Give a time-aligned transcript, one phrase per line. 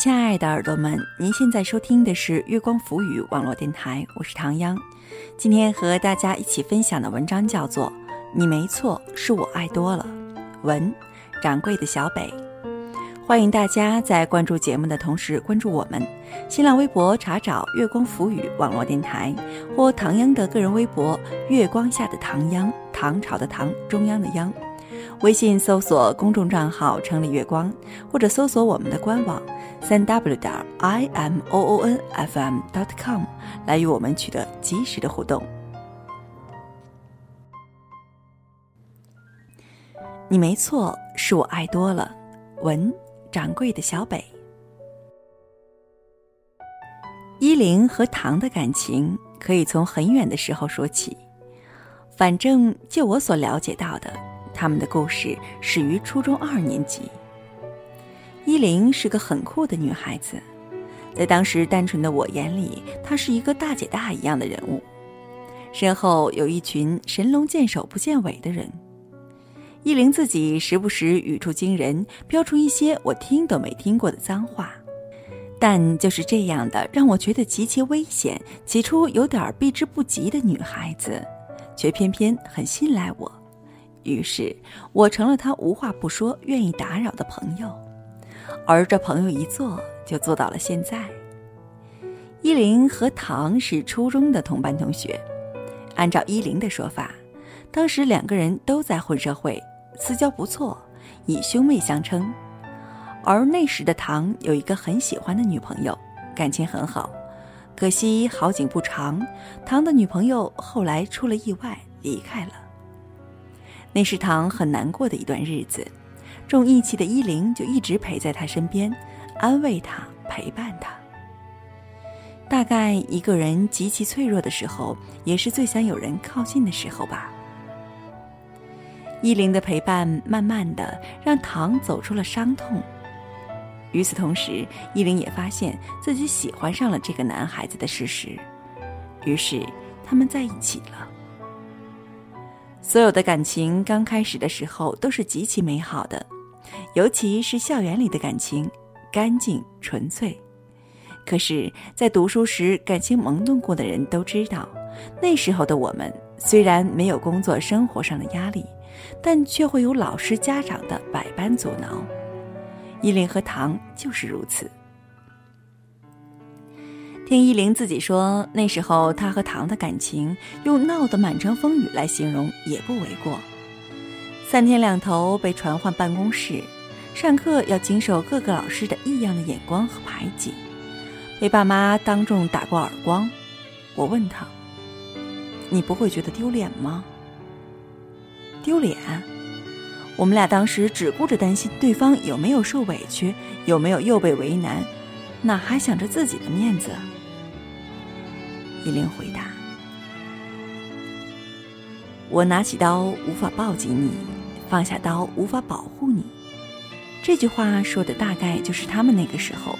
[0.00, 4.74] 亲爱的耳朵们，您现在收听的是月光浮语网络电台，我是唐央。
[5.36, 7.88] 今天和大家一起分享的文章叫做
[8.34, 10.06] 《你没错，是我爱多了》，
[10.62, 10.90] 文
[11.42, 12.32] 掌柜的小北。
[13.26, 16.02] 欢迎大家在关注节目的同时关注我们，
[16.48, 19.34] 新浪微博查找“月光浮语网络电台”
[19.76, 24.50] 或唐央的个人微博“月光下的唐央”，唐朝的唐，中央的央。
[25.22, 27.72] 微信搜索公众账号“城里月光”，
[28.10, 29.42] 或者搜索我们的官网
[29.80, 33.22] 三 w 点 i m o o n f m dot com
[33.66, 35.42] 来与我们取得及时的互动。
[40.28, 42.14] 你没错，是我爱多了。
[42.62, 42.92] 文
[43.32, 44.24] 掌柜的小北，
[47.38, 51.16] 依林和唐的感情可以从很远的时候说起，
[52.16, 54.29] 反正就我所了解到的。
[54.60, 57.00] 他们的故事始于初中二年级。
[58.44, 60.36] 依琳是个很酷的女孩子，
[61.14, 64.82] 在当时单纯的我眼里，她是一个大姐大一样的人物，
[65.72, 68.70] 身后有一群神龙见首不见尾的人。
[69.82, 74.74] 依琳自己时不时语出惊人，飙出一些我听都没听过的脏话，
[75.58, 81.26] 但就是这样的让我觉得极其危险，起初有点避之不及的女孩子，
[81.74, 83.39] 却偏偏很信赖我。
[84.02, 84.54] 于是，
[84.92, 87.70] 我成了他无话不说、愿意打扰的朋友，
[88.66, 91.04] 而这朋友一做就做到了现在。
[92.42, 95.20] 依林和唐是初中的同班同学，
[95.96, 97.10] 按照依林的说法，
[97.70, 99.62] 当时两个人都在混社会，
[99.98, 100.80] 私交不错，
[101.26, 102.32] 以兄妹相称。
[103.22, 105.96] 而那时的唐有一个很喜欢的女朋友，
[106.34, 107.10] 感情很好，
[107.76, 109.20] 可惜好景不长，
[109.66, 112.52] 唐的女朋友后来出了意外离开了。
[113.92, 115.86] 那是唐很难过的一段日子，
[116.46, 118.94] 重义气的依琳就一直陪在他身边，
[119.38, 120.92] 安慰他，陪伴他。
[122.48, 127.30] 大概一个人极其脆弱的时候，也是最想有人靠近的时候吧。
[129.22, 132.82] 依琳的陪伴，慢慢的让唐走出了伤痛。
[133.92, 138.38] 与此同时，依琳也发现自己喜欢上了这个男孩子的事实，
[139.24, 139.60] 于是
[140.04, 141.08] 他们在一起了。
[142.82, 146.24] 所有的感情刚开始的时候都是极其美好的，
[146.94, 148.68] 尤其是校园里的感情，
[149.12, 150.38] 干净纯粹。
[151.26, 154.68] 可是，在读书时感情萌动过的人都知道，
[155.22, 158.64] 那时候的我们虽然没有工作生活上的压力，
[159.22, 162.02] 但却会有老师家长的百般阻挠。
[163.02, 164.68] 依琳和唐就是如此。
[167.30, 173.38] 听依琳自己说，那时候她和唐的感情，用闹得满城风雨来形容也不为过。
[174.48, 176.60] 三天两头被传唤办公室，
[177.14, 180.52] 上课要经受各个老师的异样的眼光和排挤，
[181.38, 183.30] 被爸妈当众打过耳光。
[183.94, 184.44] 我问他
[185.70, 187.04] ：“你不会觉得丢脸吗？”
[188.64, 188.96] 丢脸？
[190.16, 193.32] 我们俩当时只顾着担心对方有没有受委屈，
[193.66, 194.84] 有没有又被为难，
[195.42, 196.90] 哪还想着自己的面子？
[198.84, 199.46] 依琳回答
[202.30, 204.10] ：“我拿起刀无法抱紧你，
[204.68, 206.22] 放下刀无法保护你。”
[207.22, 209.78] 这句话说的大概就是他们那个时候，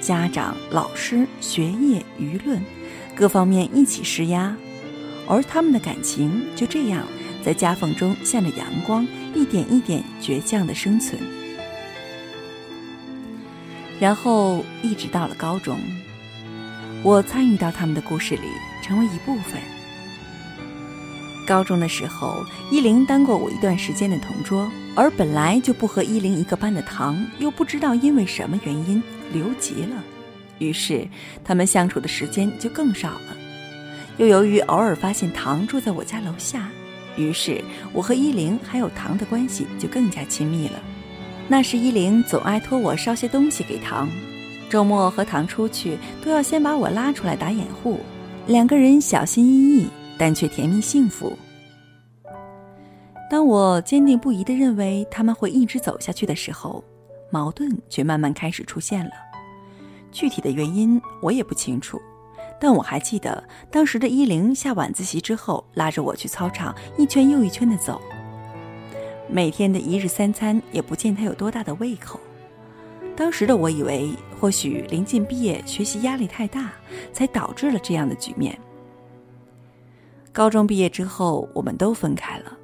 [0.00, 2.60] 家长、老师、学业、舆论，
[3.14, 4.56] 各方面一起施压，
[5.28, 7.06] 而他们的感情就这样
[7.44, 11.20] 在夹缝中向着阳光，一点一点倔强的生存。
[14.00, 15.78] 然后一直到了高中。
[17.02, 18.42] 我参与到他们的故事里，
[18.82, 19.58] 成为一部分。
[21.46, 29.02] 高中的时候，依琳当过我一段时间的同桌，而本来就不和依琳一个班的唐，又不知道因为什么原因
[29.32, 30.04] 留级了，
[30.58, 31.08] 于是
[31.42, 33.36] 他们相处的时间就更少了。
[34.18, 36.68] 又由于偶尔发现唐住在我家楼下，
[37.16, 40.78] 于是我和依琳还有唐的关系就更加亲密了。
[41.48, 44.06] 那时依琳总爱托我捎些东西给唐。
[44.70, 47.98] 周末和唐出去，都要先把我拉出来打掩护，
[48.46, 51.36] 两个人小心翼翼，但却甜蜜幸福。
[53.28, 56.84] 当我坚定不移的认为他们会一直走下去的时候，
[57.30, 59.10] 矛盾却慢慢开始出现了。
[60.12, 62.00] 具体的原因我也不清楚，
[62.60, 68.00] 但我还记得当时的依琳下晚自习之后，拉着我去操场一圈又一圈的走。
[69.28, 72.20] 每天的一日三餐也不见他有多大的胃口。
[73.20, 76.72] 当时的我以为，或许临近毕业，学习压力太大，
[77.12, 78.58] 才导致了这样的局面。
[80.32, 82.56] 高中毕业之后，我们都分开了。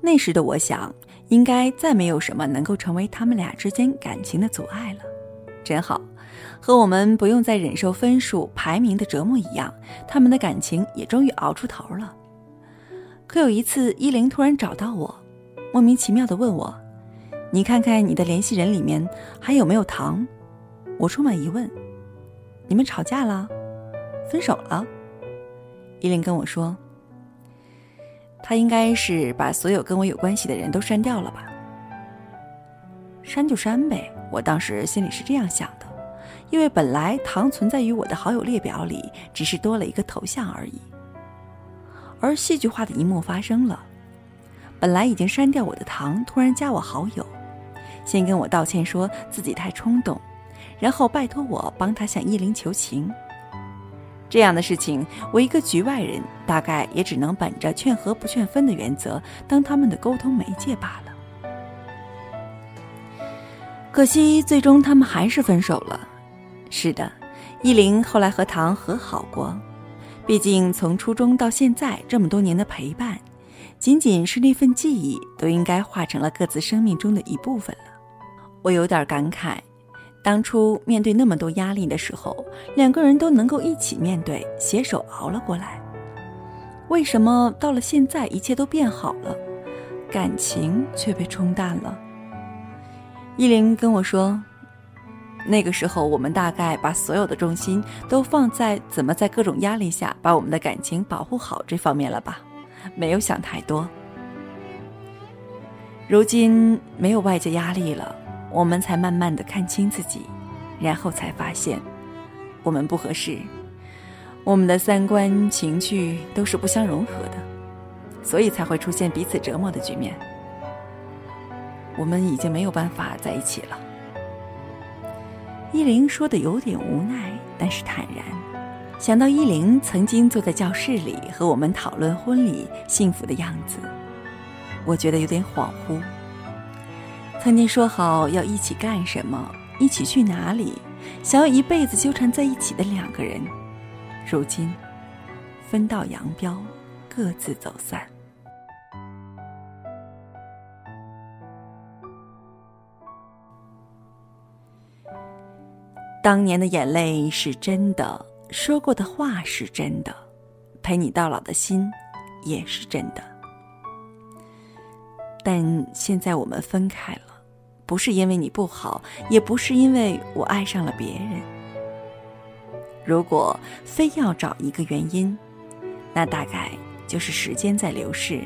[0.00, 0.94] 那时的我想，
[1.26, 5.00] 应该再没有什么能够成为他们俩之间感情的阻碍了。
[5.64, 6.00] 真好，
[6.60, 9.74] 和我们不用再忍受分数排名的折磨一样，
[10.06, 12.14] 他们的感情也终于熬出头了。
[13.26, 15.12] 可有一次，依琳突然找到我，
[15.72, 16.72] 莫名其妙的问我
[17.54, 19.08] ：“你看看你的联系人里面
[19.40, 20.26] 还有没有糖？”
[20.98, 21.70] 我充满疑问
[22.66, 23.48] ：“你们吵架了？
[24.28, 24.84] 分手了？”
[26.02, 26.76] 依琳跟我说
[28.42, 31.46] ：“他应该是把所有跟我有关系的人都删掉了吧？
[33.22, 35.86] 删就删呗。”我当时心里是这样想的，
[36.50, 40.80] 因为本来糖存在于我的好友列表里，只是多了一个头像而已。
[42.18, 43.78] 而戏剧化的一幕发生了，
[44.80, 47.24] 本来已经删掉我的糖突然加我好友，
[48.04, 50.20] 先跟我道歉说自己太冲动，
[50.78, 53.10] 然后拜托我帮他向依琳求情。
[54.30, 61.12] 这样的事情，我一个局外人大概也只能本着劝和不劝分的原则，当他们的沟通媒介罢了。
[63.92, 66.00] 可惜，最终他们还是分手了。
[66.68, 67.12] 是的，
[67.62, 69.56] 依琳后来和唐和好过。
[70.26, 73.16] 毕竟从初中到现在这么多年的陪伴，
[73.78, 77.93] 仅仅是那份记忆，都应该化成了各自生命中的一部分了。
[78.64, 79.58] 我有点感慨，
[80.22, 82.34] 当初面对那么多压力的时候，
[82.74, 85.78] 两个人都能够一起面对，携手熬了过来。
[86.88, 89.36] 为什么到了现在，一切都变好了，
[90.10, 91.98] 感情却被冲淡了？
[93.36, 94.42] 依琳跟我说
[95.46, 102.38] ：“那个时候，我们大概把所有的重心都放在怎么在各种压力下把我们的感情保护好这方面了吧，
[102.96, 103.86] 没有想太多。
[106.08, 108.14] 如今没有外界压力了，
[108.54, 110.22] 我们才慢慢的看清自己，
[110.80, 111.80] 然后才发现
[112.62, 113.36] 我们不合适，
[114.44, 117.36] 我们的三观、情趣都是不相融合的，
[118.22, 120.14] 所以才会出现彼此折磨的局面。”
[121.98, 123.78] 我们已经没有办法在一起了。
[125.72, 128.24] 依琳说的有点无奈，但是坦然。
[129.00, 133.78] 想到依琳曾经坐在教室里和我们讨论婚礼幸福的样子，
[134.84, 136.00] 我觉得有点恍惚。
[137.44, 140.72] 曾经说好要一起干什么，一起去哪里，
[141.22, 143.38] 想要一辈子纠缠在一起的两个人，
[144.26, 144.74] 如今
[145.60, 146.56] 分道扬镳，
[147.06, 148.00] 各自走散。
[156.22, 160.16] 当年的眼泪是真的，说过的话是真的，
[160.82, 161.86] 陪你到老的心
[162.42, 163.22] 也是真的。
[165.44, 167.33] 但现在我们分开了，
[167.86, 171.40] 不是因为你不好，也不是因为我爱上了别人。
[173.04, 175.36] 如果非要找一个原因，
[176.14, 176.70] 那大概
[177.06, 178.40] 就是时间在流逝，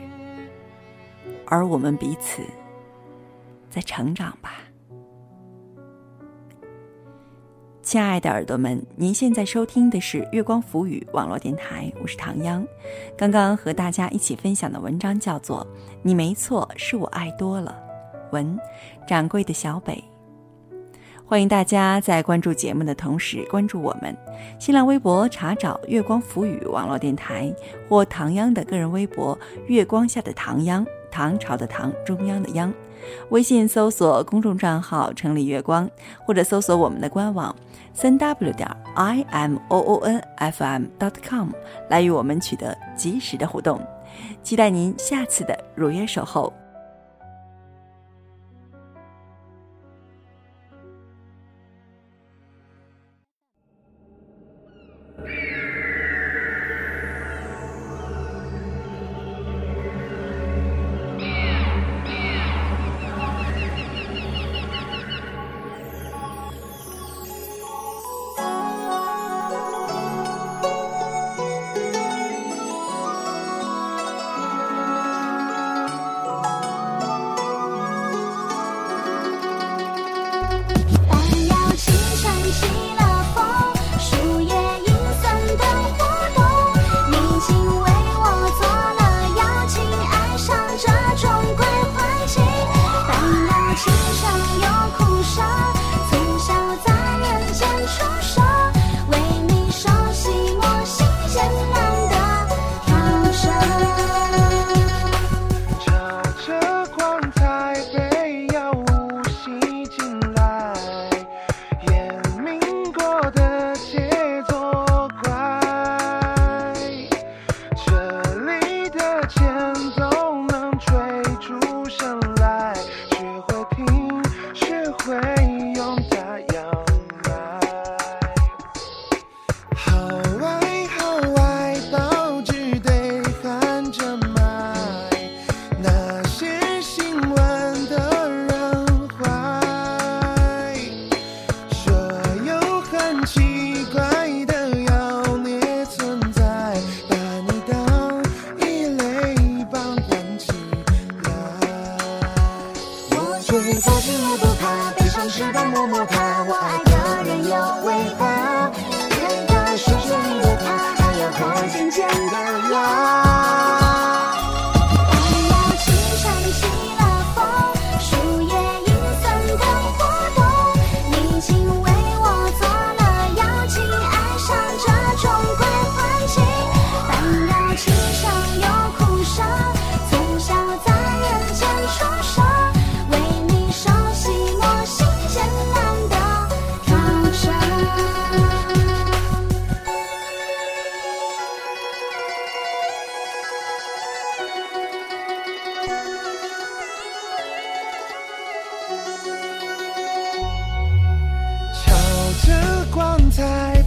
[1.46, 2.42] 而我们彼此
[3.70, 4.54] 在成长吧。
[7.80, 12.66] 亲爱的耳朵们，您现在收听的是月光浮语网络电台，我是唐央。
[13.16, 15.64] 刚刚和大家一起分享的文章叫做
[16.02, 17.74] 《你没错，是我爱多了》，
[18.30, 18.58] 文
[19.06, 20.02] 掌柜的小北。
[21.26, 24.16] 欢迎大家在关注节目的同时关注我们，
[24.58, 27.54] 新浪微博查找“月光浮语网络电台”
[27.86, 29.38] 或唐央的个人微博
[29.68, 32.72] “月光下的唐央”，唐朝的唐，中央的央。
[33.28, 35.88] 微信搜索公众账号“城里月光”，
[36.24, 37.54] 或者搜索我们的官网。
[37.92, 41.50] 三 w 点 i m o o n f m dot com
[41.90, 43.80] 来与我们取得及时的互动，
[44.42, 46.50] 期待您下次的如约守候。
[125.08, 125.37] swear.
[203.38, 203.77] tired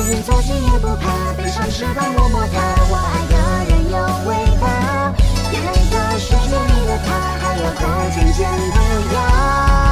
[0.00, 2.56] 连走心也不怕背上翅膀摸摸它
[2.88, 3.36] 我爱的
[3.68, 3.96] 人有
[4.26, 5.12] 伟大
[5.50, 7.08] 变大世界里的他
[7.38, 9.91] 还有空间见不呀